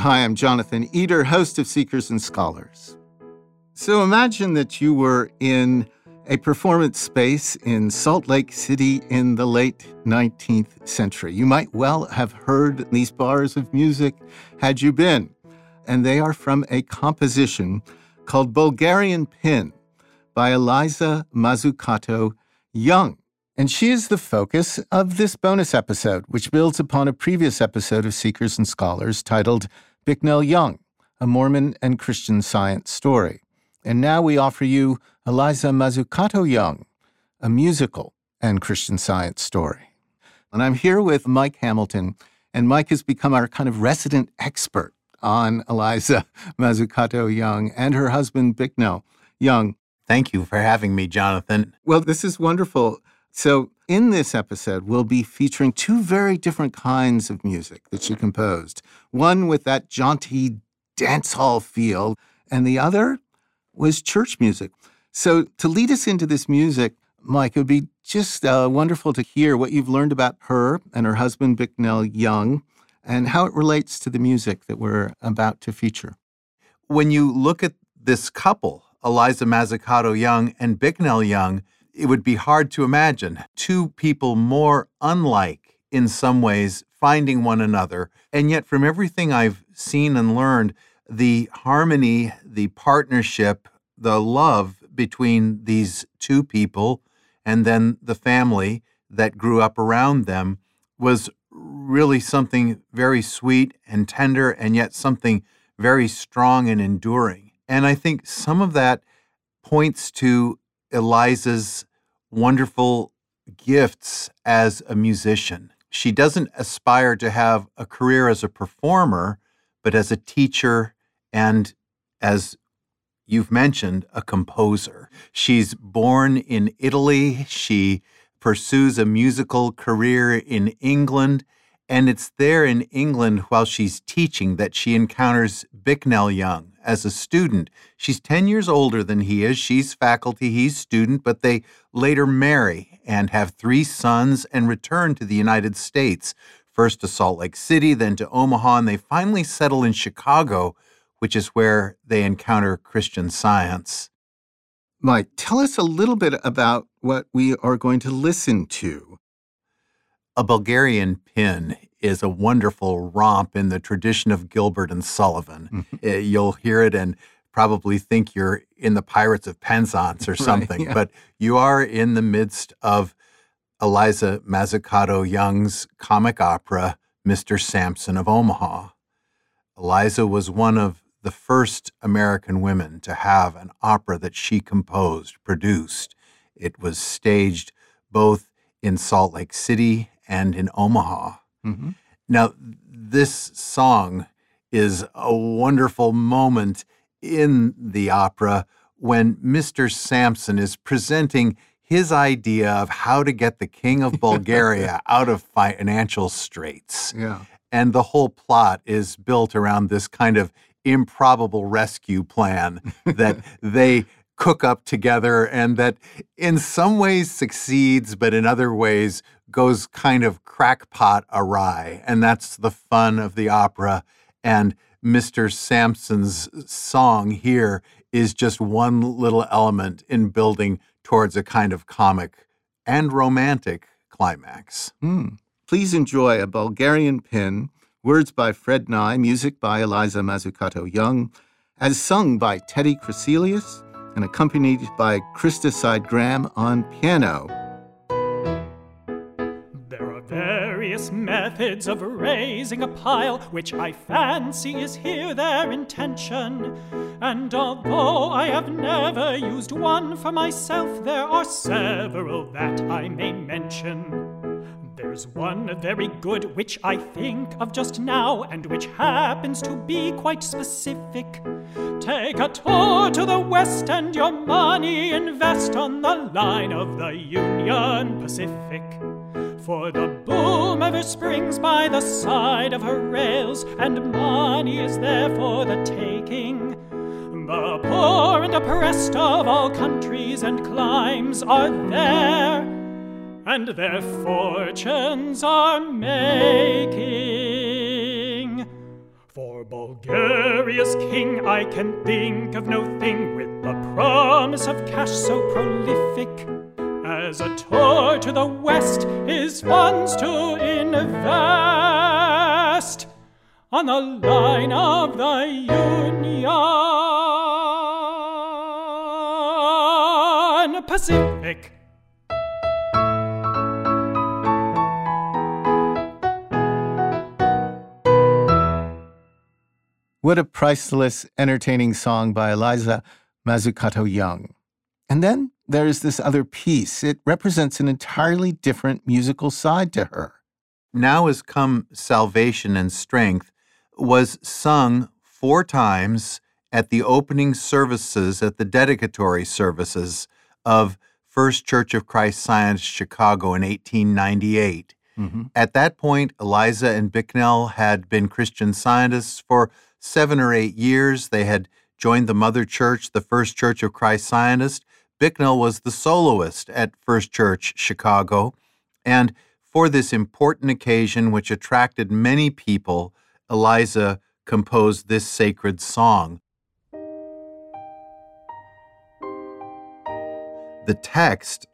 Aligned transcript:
Hi, 0.00 0.24
I'm 0.24 0.34
Jonathan 0.34 0.88
Eder, 0.94 1.24
host 1.24 1.58
of 1.58 1.66
Seekers 1.66 2.08
and 2.08 2.22
Scholars. 2.22 2.96
So 3.74 4.02
imagine 4.02 4.54
that 4.54 4.80
you 4.80 4.94
were 4.94 5.30
in 5.40 5.86
a 6.26 6.38
performance 6.38 6.98
space 6.98 7.56
in 7.56 7.90
Salt 7.90 8.26
Lake 8.26 8.50
City 8.50 9.02
in 9.10 9.34
the 9.34 9.44
late 9.44 9.86
19th 10.06 10.88
century. 10.88 11.34
You 11.34 11.44
might 11.44 11.74
well 11.74 12.06
have 12.06 12.32
heard 12.32 12.90
these 12.90 13.10
bars 13.10 13.58
of 13.58 13.74
music 13.74 14.14
had 14.58 14.80
you 14.80 14.90
been. 14.90 15.34
And 15.86 16.02
they 16.02 16.18
are 16.18 16.32
from 16.32 16.64
a 16.70 16.80
composition 16.80 17.82
called 18.24 18.54
Bulgarian 18.54 19.26
Pin 19.26 19.70
by 20.32 20.52
Eliza 20.52 21.26
Mazzucato 21.34 22.32
Young. 22.72 23.18
And 23.54 23.70
she 23.70 23.90
is 23.90 24.08
the 24.08 24.16
focus 24.16 24.78
of 24.90 25.18
this 25.18 25.36
bonus 25.36 25.74
episode, 25.74 26.24
which 26.28 26.50
builds 26.50 26.80
upon 26.80 27.06
a 27.06 27.12
previous 27.12 27.60
episode 27.60 28.06
of 28.06 28.14
Seekers 28.14 28.56
and 28.56 28.66
Scholars 28.66 29.22
titled 29.22 29.68
Bicknell 30.04 30.42
Young, 30.42 30.78
a 31.20 31.26
Mormon 31.26 31.74
and 31.82 31.98
Christian 31.98 32.40
science 32.42 32.90
story. 32.90 33.42
And 33.84 34.00
now 34.00 34.22
we 34.22 34.38
offer 34.38 34.64
you 34.64 34.98
Eliza 35.26 35.68
Mazzucato 35.68 36.48
Young, 36.48 36.86
a 37.40 37.48
musical 37.48 38.14
and 38.40 38.60
Christian 38.60 38.98
science 38.98 39.42
story. 39.42 39.90
And 40.52 40.62
I'm 40.62 40.74
here 40.74 41.00
with 41.00 41.28
Mike 41.28 41.56
Hamilton, 41.56 42.16
and 42.52 42.66
Mike 42.66 42.88
has 42.88 43.02
become 43.02 43.34
our 43.34 43.46
kind 43.46 43.68
of 43.68 43.82
resident 43.82 44.30
expert 44.38 44.94
on 45.22 45.62
Eliza 45.68 46.26
Mazzucato 46.58 47.34
Young 47.34 47.70
and 47.76 47.94
her 47.94 48.08
husband, 48.08 48.56
Bicknell 48.56 49.04
Young. 49.38 49.76
Thank 50.08 50.32
you 50.32 50.44
for 50.44 50.58
having 50.58 50.94
me, 50.94 51.06
Jonathan. 51.06 51.76
Well, 51.84 52.00
this 52.00 52.24
is 52.24 52.40
wonderful. 52.40 53.00
So, 53.30 53.70
in 53.86 54.10
this 54.10 54.34
episode, 54.34 54.84
we'll 54.84 55.04
be 55.04 55.22
featuring 55.22 55.72
two 55.72 56.02
very 56.02 56.36
different 56.36 56.72
kinds 56.72 57.30
of 57.30 57.44
music 57.44 57.88
that 57.90 58.02
she 58.02 58.14
composed 58.16 58.82
one 59.10 59.48
with 59.48 59.64
that 59.64 59.88
jaunty 59.88 60.58
dance 60.96 61.34
hall 61.34 61.60
feel, 61.60 62.16
and 62.50 62.66
the 62.66 62.78
other 62.78 63.18
was 63.74 64.02
church 64.02 64.38
music. 64.40 64.70
So, 65.12 65.44
to 65.58 65.68
lead 65.68 65.90
us 65.90 66.06
into 66.06 66.26
this 66.26 66.48
music, 66.48 66.94
Mike, 67.22 67.56
it 67.56 67.60
would 67.60 67.66
be 67.66 67.88
just 68.04 68.44
uh, 68.44 68.68
wonderful 68.70 69.12
to 69.12 69.22
hear 69.22 69.56
what 69.56 69.72
you've 69.72 69.88
learned 69.88 70.12
about 70.12 70.36
her 70.42 70.80
and 70.94 71.06
her 71.06 71.16
husband, 71.16 71.56
Bicknell 71.56 72.04
Young, 72.04 72.62
and 73.04 73.28
how 73.28 73.44
it 73.46 73.54
relates 73.54 73.98
to 74.00 74.10
the 74.10 74.18
music 74.18 74.66
that 74.66 74.78
we're 74.78 75.12
about 75.20 75.60
to 75.62 75.72
feature. 75.72 76.16
When 76.86 77.10
you 77.10 77.32
look 77.32 77.62
at 77.62 77.74
this 78.00 78.30
couple, 78.30 78.84
Eliza 79.04 79.44
Mazzucato 79.44 80.18
Young 80.18 80.54
and 80.58 80.78
Bicknell 80.78 81.22
Young, 81.22 81.62
it 81.94 82.06
would 82.06 82.22
be 82.22 82.36
hard 82.36 82.70
to 82.72 82.84
imagine 82.84 83.44
two 83.56 83.90
people 83.90 84.36
more 84.36 84.88
unlike 85.00 85.59
in 85.90 86.08
some 86.08 86.42
ways 86.42 86.84
finding 86.92 87.42
one 87.42 87.60
another. 87.60 88.10
And 88.32 88.50
yet, 88.50 88.66
from 88.66 88.84
everything 88.84 89.32
I've 89.32 89.64
seen 89.72 90.16
and 90.16 90.34
learned, 90.36 90.74
the 91.08 91.48
harmony, 91.52 92.32
the 92.44 92.68
partnership, 92.68 93.68
the 93.96 94.20
love 94.20 94.76
between 94.94 95.64
these 95.64 96.04
two 96.18 96.44
people 96.44 97.02
and 97.44 97.64
then 97.64 97.98
the 98.02 98.14
family 98.14 98.82
that 99.08 99.38
grew 99.38 99.60
up 99.60 99.78
around 99.78 100.26
them 100.26 100.58
was 100.98 101.30
really 101.50 102.20
something 102.20 102.80
very 102.92 103.22
sweet 103.22 103.74
and 103.86 104.08
tender, 104.08 104.50
and 104.50 104.76
yet 104.76 104.94
something 104.94 105.42
very 105.78 106.06
strong 106.06 106.68
and 106.68 106.80
enduring. 106.80 107.50
And 107.68 107.86
I 107.86 107.94
think 107.94 108.26
some 108.26 108.60
of 108.60 108.72
that 108.74 109.02
points 109.62 110.10
to 110.12 110.58
Eliza's 110.92 111.84
wonderful 112.30 113.12
gifts 113.56 114.30
as 114.44 114.82
a 114.86 114.94
musician. 114.94 115.72
She 115.90 116.12
doesn't 116.12 116.50
aspire 116.56 117.16
to 117.16 117.30
have 117.30 117.68
a 117.76 117.84
career 117.84 118.28
as 118.28 118.42
a 118.42 118.48
performer, 118.48 119.38
but 119.82 119.94
as 119.94 120.10
a 120.10 120.16
teacher 120.16 120.94
and 121.32 121.74
as 122.20 122.56
you've 123.26 123.50
mentioned, 123.50 124.06
a 124.12 124.22
composer. 124.22 125.08
She's 125.32 125.74
born 125.74 126.36
in 126.36 126.74
Italy. 126.78 127.44
She 127.48 128.02
pursues 128.40 128.98
a 128.98 129.04
musical 129.04 129.72
career 129.72 130.36
in 130.36 130.68
England. 130.80 131.44
And 131.88 132.08
it's 132.08 132.30
there 132.38 132.64
in 132.64 132.82
England 132.82 133.40
while 133.48 133.64
she's 133.64 134.00
teaching 134.00 134.56
that 134.56 134.74
she 134.74 134.94
encounters 134.94 135.64
Bicknell 135.84 136.30
Young, 136.30 136.69
as 136.84 137.04
a 137.04 137.10
student. 137.10 137.70
She's 137.96 138.20
10 138.20 138.48
years 138.48 138.68
older 138.68 139.02
than 139.02 139.22
he 139.22 139.44
is. 139.44 139.58
She's 139.58 139.94
faculty, 139.94 140.50
he's 140.50 140.76
student, 140.76 141.22
but 141.22 141.42
they 141.42 141.62
later 141.92 142.26
marry 142.26 143.00
and 143.06 143.30
have 143.30 143.50
three 143.50 143.84
sons 143.84 144.44
and 144.46 144.68
return 144.68 145.14
to 145.16 145.24
the 145.24 145.34
United 145.34 145.76
States, 145.76 146.34
first 146.72 147.00
to 147.00 147.08
Salt 147.08 147.38
Lake 147.38 147.56
City, 147.56 147.94
then 147.94 148.16
to 148.16 148.28
Omaha, 148.30 148.78
and 148.78 148.88
they 148.88 148.96
finally 148.96 149.44
settle 149.44 149.84
in 149.84 149.92
Chicago, 149.92 150.74
which 151.18 151.36
is 151.36 151.48
where 151.48 151.96
they 152.06 152.22
encounter 152.22 152.76
Christian 152.76 153.30
science. 153.30 154.10
Mike, 155.00 155.28
tell 155.36 155.58
us 155.58 155.78
a 155.78 155.82
little 155.82 156.16
bit 156.16 156.34
about 156.44 156.86
what 157.00 157.26
we 157.32 157.56
are 157.56 157.76
going 157.76 158.00
to 158.00 158.10
listen 158.10 158.66
to. 158.66 159.19
A 160.40 160.42
Bulgarian 160.42 161.16
pin 161.16 161.76
is 162.00 162.22
a 162.22 162.28
wonderful 162.30 163.10
romp 163.10 163.54
in 163.54 163.68
the 163.68 163.78
tradition 163.78 164.32
of 164.32 164.48
Gilbert 164.48 164.90
and 164.90 165.04
Sullivan. 165.04 165.68
Mm-hmm. 165.70 165.96
Uh, 166.02 166.12
you'll 166.12 166.52
hear 166.52 166.80
it 166.80 166.94
and 166.94 167.14
probably 167.52 167.98
think 167.98 168.34
you're 168.34 168.62
in 168.74 168.94
the 168.94 169.02
Pirates 169.02 169.46
of 169.46 169.60
Penzance 169.60 170.26
or 170.30 170.34
something, 170.50 170.78
right, 170.78 170.88
yeah. 170.88 170.94
but 170.94 171.10
you 171.38 171.58
are 171.58 171.82
in 171.82 172.14
the 172.14 172.22
midst 172.22 172.72
of 172.80 173.14
Eliza 173.82 174.40
Mazzucato 174.48 175.28
Young's 175.28 175.86
comic 175.98 176.40
opera, 176.40 176.96
Mr. 177.28 177.60
Sampson 177.60 178.16
of 178.16 178.26
Omaha. 178.26 178.88
Eliza 179.76 180.26
was 180.26 180.50
one 180.50 180.78
of 180.78 181.02
the 181.22 181.30
first 181.30 181.92
American 182.00 182.62
women 182.62 182.98
to 183.00 183.12
have 183.12 183.56
an 183.56 183.72
opera 183.82 184.18
that 184.18 184.34
she 184.34 184.60
composed, 184.60 185.36
produced. 185.44 186.14
It 186.56 186.80
was 186.80 186.96
staged 186.96 187.72
both 188.10 188.48
in 188.80 188.96
Salt 188.96 189.34
Lake 189.34 189.52
City 189.52 190.08
and 190.30 190.54
in 190.54 190.70
Omaha. 190.74 191.32
Mm-hmm. 191.66 191.90
Now, 192.28 192.54
this 192.88 193.50
song 193.54 194.26
is 194.70 195.04
a 195.14 195.34
wonderful 195.34 196.12
moment 196.12 196.84
in 197.20 197.74
the 197.76 198.08
opera 198.08 198.64
when 198.96 199.34
Mr. 199.36 199.92
Sampson 199.92 200.58
is 200.58 200.76
presenting 200.76 201.56
his 201.82 202.12
idea 202.12 202.70
of 202.70 202.88
how 202.88 203.24
to 203.24 203.32
get 203.32 203.58
the 203.58 203.66
king 203.66 204.02
of 204.02 204.12
Bulgaria 204.20 205.00
out 205.06 205.28
of 205.28 205.42
financial 205.42 206.28
straits. 206.28 207.12
Yeah. 207.16 207.40
And 207.72 207.92
the 207.92 208.04
whole 208.04 208.28
plot 208.28 208.80
is 208.86 209.16
built 209.16 209.56
around 209.56 209.88
this 209.88 210.06
kind 210.06 210.36
of 210.36 210.52
improbable 210.84 211.66
rescue 211.66 212.22
plan 212.22 212.80
that 213.04 213.38
they 213.60 214.06
cook 214.40 214.64
up 214.64 214.84
together 214.86 215.46
and 215.46 215.76
that 215.76 215.98
in 216.36 216.58
some 216.58 216.98
ways 216.98 217.30
succeeds, 217.30 218.16
but 218.16 218.32
in 218.32 218.46
other 218.46 218.74
ways 218.74 219.22
goes 219.50 219.86
kind 219.86 220.24
of 220.24 220.42
crackpot 220.44 221.24
awry. 221.30 222.02
And 222.06 222.22
that's 222.22 222.56
the 222.56 222.70
fun 222.70 223.18
of 223.18 223.34
the 223.34 223.50
opera. 223.50 224.02
And 224.42 224.74
Mr. 225.04 225.52
Sampson's 225.52 226.48
song 226.70 227.32
here 227.32 227.82
is 228.12 228.32
just 228.32 228.60
one 228.60 229.18
little 229.18 229.46
element 229.50 230.04
in 230.08 230.30
building 230.30 230.80
towards 231.04 231.36
a 231.36 231.42
kind 231.42 231.72
of 231.72 231.86
comic 231.86 232.46
and 232.86 233.12
romantic 233.12 233.88
climax. 234.08 234.92
Mm. 235.02 235.38
Please 235.68 235.92
enjoy 235.92 236.40
a 236.40 236.46
Bulgarian 236.46 237.20
pin, 237.20 237.68
words 238.02 238.32
by 238.32 238.52
Fred 238.52 238.88
Nye, 238.88 239.18
music 239.18 239.60
by 239.60 239.82
Eliza 239.82 240.20
Mazzucato 240.20 240.92
Young, 240.92 241.30
as 241.78 242.00
sung 242.00 242.38
by 242.38 242.58
Teddy 242.58 242.96
Crecelius 242.96 243.82
and 244.16 244.24
accompanied 244.24 244.80
by 244.96 245.20
Krista 245.36 245.72
Side 245.72 246.06
Graham 246.06 246.50
on 246.56 246.84
piano. 247.00 247.46
There 249.88 250.14
are 250.14 250.20
various 250.22 251.10
methods 251.10 251.86
of 251.86 252.02
raising 252.02 252.82
a 252.82 252.88
pile, 252.88 253.38
which 253.50 253.74
I 253.74 253.92
fancy 253.92 254.76
is 254.76 254.96
here 254.96 255.34
their 255.34 255.70
intention. 255.70 256.76
And 257.20 257.52
although 257.54 258.30
I 258.30 258.46
have 258.46 258.70
never 258.70 259.36
used 259.36 259.72
one 259.72 260.16
for 260.16 260.32
myself, 260.32 261.04
there 261.04 261.24
are 261.24 261.44
several 261.44 262.50
that 262.52 262.80
I 262.82 263.08
may 263.08 263.32
mention. 263.32 264.30
There's 264.96 265.26
one 265.26 265.80
very 265.80 266.08
good 266.20 266.54
which 266.56 266.78
I 266.84 266.96
think 266.96 267.48
of 267.58 267.72
just 267.72 267.98
now, 267.98 268.44
and 268.44 268.66
which 268.66 268.86
happens 268.96 269.60
to 269.62 269.74
be 269.76 270.12
quite 270.12 270.42
specific. 270.42 271.42
Take 272.00 272.40
a 272.40 272.48
tour 272.48 273.10
to 273.10 273.26
the 273.26 273.38
west, 273.38 273.90
and 273.90 274.16
your 274.16 274.32
money 274.32 275.12
invest 275.12 275.76
on 275.76 276.00
the 276.00 276.14
line 276.32 276.72
of 276.72 276.96
the 276.96 277.14
Union 277.14 278.18
Pacific. 278.22 278.82
For 279.58 279.92
the 279.92 280.08
boom 280.24 280.82
ever 280.82 281.02
springs 281.02 281.58
by 281.58 281.88
the 281.88 282.00
side 282.00 282.72
of 282.72 282.80
her 282.82 282.98
rails, 282.98 283.64
and 283.78 284.12
money 284.12 284.80
is 284.80 284.98
there 284.98 285.28
for 285.36 285.66
the 285.66 285.84
taking. 285.84 286.70
The 287.46 287.78
poor 287.82 288.44
and 288.44 288.54
oppressed 288.54 289.14
of 289.14 289.46
all 289.46 289.68
countries 289.68 290.42
and 290.42 290.64
climes 290.64 291.42
are 291.42 291.70
there, 291.90 292.62
and 293.44 293.68
their 293.68 294.00
fortunes 294.00 295.44
are 295.44 295.80
making. 295.80 297.59
Bulgaria's 299.70 300.96
king, 300.96 301.46
I 301.46 301.64
can 301.64 302.02
think 302.04 302.56
of 302.56 302.66
no 302.66 302.84
thing 302.98 303.36
with 303.36 303.62
the 303.62 303.72
promise 303.94 304.66
of 304.66 304.84
cash 304.84 305.10
so 305.10 305.40
prolific 305.52 306.48
as 307.06 307.40
a 307.40 307.54
tour 307.54 308.18
to 308.18 308.32
the 308.32 308.46
west, 308.46 309.04
his 309.28 309.60
funds 309.62 310.16
to 310.16 310.56
invest 310.56 311.06
on 313.70 313.86
the 313.86 314.00
line 314.28 314.72
of 314.72 315.16
the 315.16 315.46
Union 320.66 320.82
Pacific. 320.82 321.79
What 330.30 330.38
a 330.38 330.44
priceless, 330.44 331.26
entertaining 331.36 331.92
song 331.92 332.32
by 332.32 332.52
Eliza 332.52 333.02
Mazzucato 333.44 334.08
Young. 334.08 334.54
And 335.08 335.24
then 335.24 335.50
there's 335.66 336.02
this 336.02 336.20
other 336.20 336.44
piece. 336.44 337.02
It 337.02 337.18
represents 337.26 337.80
an 337.80 337.88
entirely 337.88 338.52
different 338.52 339.08
musical 339.08 339.50
side 339.50 339.92
to 339.94 340.04
her. 340.12 340.34
Now 340.94 341.26
has 341.26 341.42
Come 341.42 341.88
Salvation 341.92 342.76
and 342.76 342.92
Strength 342.92 343.50
was 343.98 344.38
sung 344.40 345.08
four 345.20 345.64
times 345.64 346.40
at 346.70 346.90
the 346.90 347.02
opening 347.02 347.52
services, 347.52 348.40
at 348.40 348.56
the 348.56 348.64
dedicatory 348.64 349.44
services 349.44 350.28
of 350.64 350.96
First 351.26 351.66
Church 351.66 351.92
of 351.92 352.06
Christ 352.06 352.40
Science 352.40 352.82
Chicago 352.82 353.54
in 353.54 353.62
1898. 353.62 354.94
Mm-hmm. 355.18 355.42
At 355.56 355.72
that 355.72 355.98
point, 355.98 356.32
Eliza 356.40 356.90
and 356.90 357.10
Bicknell 357.10 357.66
had 357.74 358.08
been 358.08 358.28
Christian 358.28 358.72
scientists 358.72 359.42
for 359.46 359.72
seven 360.00 360.40
or 360.40 360.52
eight 360.52 360.74
years. 360.74 361.28
They 361.28 361.44
had 361.44 361.68
joined 361.96 362.26
the 362.26 362.34
mother 362.34 362.64
church, 362.64 363.12
the 363.12 363.20
First 363.20 363.56
Church 363.56 363.82
of 363.82 363.92
Christ 363.92 364.26
Scientist. 364.26 364.84
Bicknell 365.20 365.58
was 365.58 365.80
the 365.80 365.90
soloist 365.90 366.70
at 366.70 366.96
First 366.96 367.30
Church 367.30 367.74
Chicago. 367.76 368.54
And 369.04 369.34
for 369.62 369.88
this 369.88 370.12
important 370.12 370.70
occasion, 370.70 371.30
which 371.30 371.50
attracted 371.50 372.10
many 372.10 372.50
people, 372.50 373.14
Eliza 373.50 374.18
composed 374.46 375.08
this 375.08 375.28
sacred 375.28 375.80
song. 375.80 376.40
The 380.86 380.98
text 381.02 381.66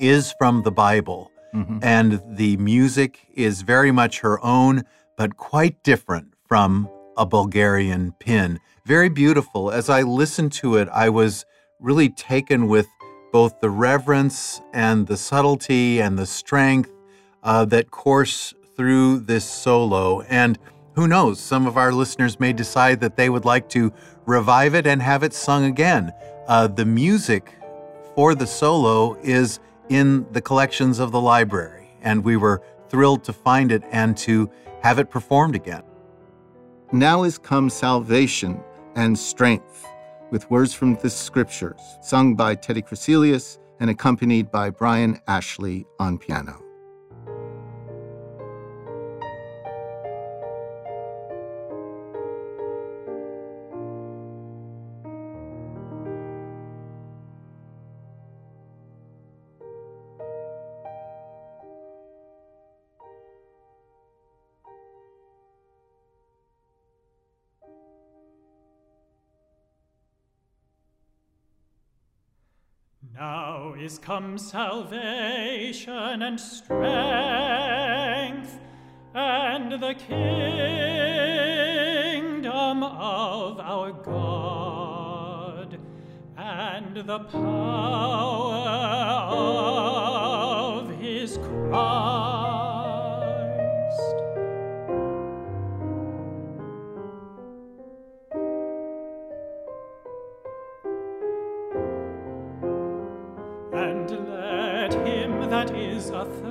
is 0.00 0.32
from 0.38 0.62
the 0.62 0.70
Bible, 0.70 1.30
mm-hmm. 1.52 1.80
and 1.82 2.22
the 2.26 2.56
music 2.56 3.26
is 3.34 3.62
very 3.62 3.90
much 3.90 4.20
her 4.20 4.42
own, 4.42 4.84
but 5.16 5.36
quite 5.36 5.82
different 5.82 6.32
from 6.46 6.88
a 7.16 7.26
Bulgarian 7.26 8.12
pin. 8.18 8.60
Very 8.86 9.08
beautiful. 9.08 9.70
As 9.70 9.88
I 9.88 10.02
listened 10.02 10.52
to 10.52 10.76
it, 10.76 10.88
I 10.88 11.08
was 11.08 11.44
really 11.78 12.08
taken 12.08 12.66
with 12.66 12.86
both 13.32 13.60
the 13.60 13.70
reverence 13.70 14.60
and 14.72 15.06
the 15.06 15.16
subtlety 15.16 16.00
and 16.00 16.18
the 16.18 16.26
strength 16.26 16.90
uh, 17.42 17.64
that 17.66 17.90
course 17.90 18.54
through 18.76 19.20
this 19.20 19.44
solo. 19.44 20.22
And 20.22 20.58
who 20.94 21.06
knows, 21.06 21.38
some 21.38 21.66
of 21.66 21.76
our 21.76 21.92
listeners 21.92 22.40
may 22.40 22.52
decide 22.52 23.00
that 23.00 23.16
they 23.16 23.30
would 23.30 23.44
like 23.44 23.68
to 23.70 23.92
revive 24.26 24.74
it 24.74 24.86
and 24.86 25.00
have 25.00 25.22
it 25.22 25.32
sung 25.32 25.64
again. 25.64 26.12
Uh, 26.48 26.66
the 26.66 26.84
music 26.84 27.54
for 28.14 28.34
the 28.34 28.46
solo 28.46 29.14
is 29.22 29.60
in 29.88 30.26
the 30.32 30.40
collections 30.40 30.98
of 30.98 31.12
the 31.12 31.20
library, 31.20 31.90
and 32.02 32.24
we 32.24 32.36
were 32.36 32.62
thrilled 32.88 33.24
to 33.24 33.32
find 33.32 33.70
it 33.70 33.82
and 33.90 34.16
to 34.16 34.50
have 34.82 34.98
it 34.98 35.10
performed 35.10 35.54
again. 35.54 35.82
Now 36.92 37.22
is 37.22 37.38
come 37.38 37.70
salvation 37.70 38.60
and 38.96 39.16
strength, 39.16 39.86
with 40.32 40.50
words 40.50 40.74
from 40.74 40.96
the 40.96 41.08
scriptures, 41.08 41.80
sung 42.02 42.34
by 42.34 42.56
Teddy 42.56 42.82
Crecelius 42.82 43.60
and 43.78 43.90
accompanied 43.90 44.50
by 44.50 44.70
Brian 44.70 45.20
Ashley 45.28 45.86
on 46.00 46.18
piano. 46.18 46.60
Now 73.14 73.74
is 73.78 73.98
come 73.98 74.38
salvation 74.38 76.22
and 76.22 76.38
strength, 76.40 76.80
and 79.14 79.72
the 79.72 79.94
kingdom 79.94 80.14
of 82.84 83.58
our 83.58 83.92
God, 83.92 85.78
and 86.36 86.96
the 86.96 87.18
power 87.18 87.40
of 89.28 90.90
his 91.00 91.36
Christ. 91.36 92.19
a 106.12 106.49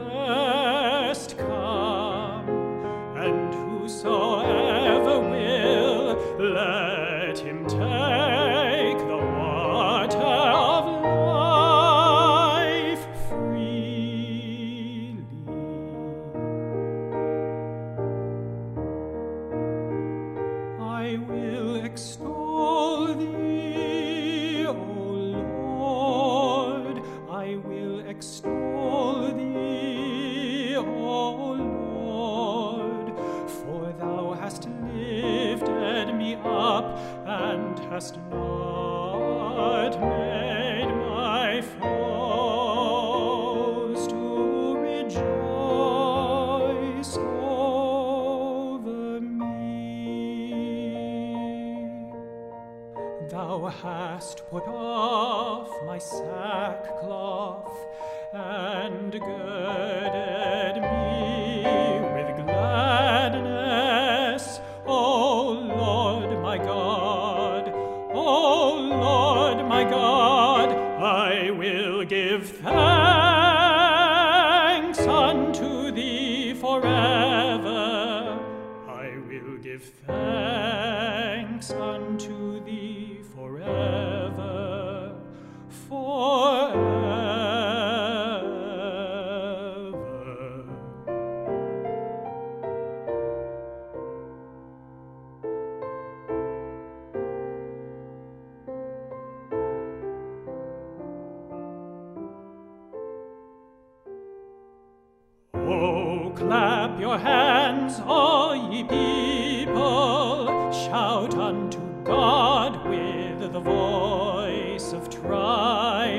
last 54.20 54.44
put 54.50 54.68
off 54.68 55.70
my 55.86 55.98
sackcloth 55.98 57.72
and 58.34 59.14
girded 59.14 60.82
me 60.82 61.64
with 62.14 62.46
gladness, 62.46 63.80
O 64.86 65.52
Lord 65.52 66.38
my 66.42 66.58
God, 66.58 67.70
O 68.14 68.74
Lord 68.90 69.66
my 69.70 69.86
God, 69.86 70.70
I 70.70 71.52
will 71.52 72.04
give 72.04 72.50
thanks. 72.50 72.89
clap 106.50 107.00
your 107.00 107.20
hands, 107.20 108.02
all 108.08 108.56
ye 108.72 108.84
people. 108.84 110.72
Shout 110.72 111.36
unto 111.36 111.78
God 112.04 112.88
with 112.90 113.54
the 113.54 113.60
voice 113.60 114.92
of 114.92 115.12
triumph. 115.12 116.10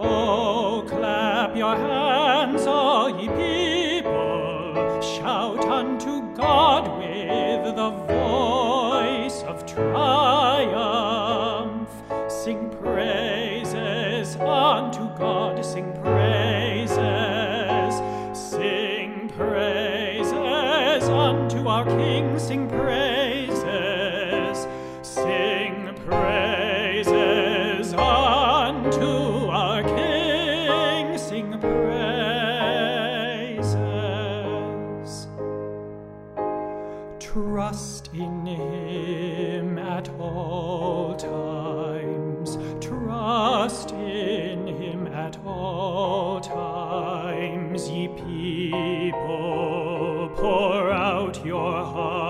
Oh, 0.00 0.84
clap 0.88 1.54
your 1.56 1.76
hands, 1.76 2.66
all 2.66 3.08
ye 3.08 3.28
people. 3.28 5.00
Shout 5.00 5.64
unto 5.66 6.34
God 6.34 6.98
with 6.98 7.47
sing 22.38 22.68
praises, 22.68 23.56
sing 25.02 25.92
praises 26.06 27.92
unto 27.94 29.48
our 29.48 29.82
King, 29.82 31.18
sing 31.18 31.58
praises. 31.58 31.98
Trust 37.18 38.10
in 38.14 38.46
him 38.46 39.78
at 39.78 40.08
all 40.20 41.16
times. 41.16 42.56
Trust 42.80 43.90
in 43.90 44.68
him 44.68 45.08
at 45.08 45.36
all 45.44 46.40
times, 46.40 47.90
ye 47.90 48.06
people. 48.08 49.56
Pour 50.36 50.92
out 50.92 51.44
your 51.44 51.84
heart, 51.84 52.27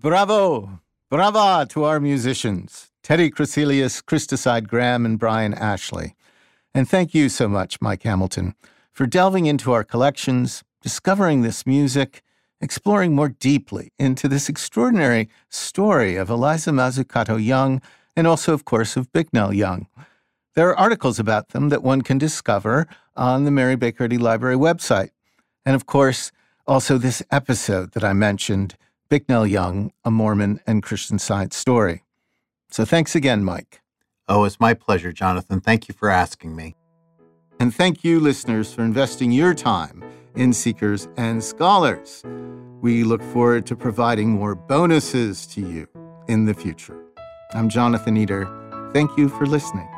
Bravo! 0.00 0.80
Brava 1.10 1.66
to 1.68 1.84
our 1.84 2.00
musicians, 2.00 2.90
Teddy 3.02 3.30
Crecelius, 3.30 4.02
Christocide 4.02 4.66
Graham, 4.66 5.04
and 5.04 5.18
Brian 5.18 5.52
Ashley. 5.52 6.14
And 6.74 6.88
thank 6.88 7.12
you 7.12 7.28
so 7.28 7.48
much, 7.48 7.82
Mike 7.82 8.04
Hamilton, 8.04 8.54
for 8.92 9.06
delving 9.06 9.44
into 9.44 9.72
our 9.72 9.84
collections, 9.84 10.64
discovering 10.80 11.42
this 11.42 11.66
music, 11.66 12.22
exploring 12.62 13.14
more 13.14 13.28
deeply 13.28 13.92
into 13.98 14.26
this 14.26 14.48
extraordinary 14.48 15.28
story 15.50 16.16
of 16.16 16.30
Eliza 16.30 16.70
Mazzucato 16.70 17.36
Young 17.36 17.82
and 18.16 18.26
also, 18.26 18.54
of 18.54 18.64
course, 18.64 18.96
of 18.96 19.12
Bicknell 19.12 19.52
Young. 19.52 19.86
There 20.54 20.70
are 20.70 20.78
articles 20.78 21.18
about 21.18 21.50
them 21.50 21.68
that 21.68 21.82
one 21.82 22.00
can 22.00 22.16
discover 22.16 22.86
on 23.16 23.44
the 23.44 23.50
Mary 23.50 23.76
Baker 23.76 24.04
Eddy 24.04 24.16
Library 24.16 24.56
website. 24.56 25.10
And 25.66 25.76
of 25.76 25.84
course, 25.84 26.32
also 26.66 26.96
this 26.96 27.22
episode 27.30 27.92
that 27.92 28.02
I 28.02 28.14
mentioned, 28.14 28.76
Bicknell 29.10 29.44
Young, 29.44 29.90
a 30.04 30.10
Mormon 30.10 30.60
and 30.68 30.84
Christian 30.84 31.18
Science 31.18 31.56
story. 31.56 32.04
So 32.70 32.84
thanks 32.84 33.16
again, 33.16 33.42
Mike. 33.42 33.80
Oh, 34.28 34.44
it's 34.44 34.60
my 34.60 34.72
pleasure, 34.72 35.12
Jonathan. 35.12 35.60
Thank 35.60 35.88
you 35.88 35.94
for 35.94 36.08
asking 36.08 36.54
me. 36.54 36.76
And 37.58 37.74
thank 37.74 38.04
you, 38.04 38.20
listeners, 38.20 38.72
for 38.72 38.82
investing 38.82 39.32
your 39.32 39.52
time 39.52 40.04
in 40.36 40.52
Seekers 40.52 41.08
and 41.16 41.42
Scholars. 41.42 42.22
We 42.80 43.02
look 43.02 43.22
forward 43.22 43.66
to 43.66 43.76
providing 43.76 44.30
more 44.30 44.54
bonuses 44.54 45.44
to 45.48 45.60
you 45.60 45.88
in 46.28 46.44
the 46.44 46.54
future. 46.54 46.96
I'm 47.52 47.68
Jonathan 47.68 48.16
Eder. 48.16 48.48
Thank 48.92 49.18
you 49.18 49.28
for 49.28 49.44
listening. 49.44 49.88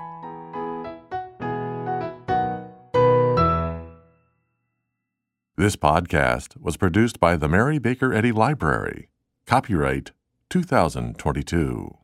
This 5.63 5.77
podcast 5.77 6.61
was 6.61 6.77
produced 6.77 7.21
by 7.21 7.37
the 7.37 7.49
Mary 7.49 7.79
Baker 7.79 8.13
Eddy 8.13 8.33
Library. 8.33 9.11
Copyright 9.47 10.11
2022. 10.51 12.02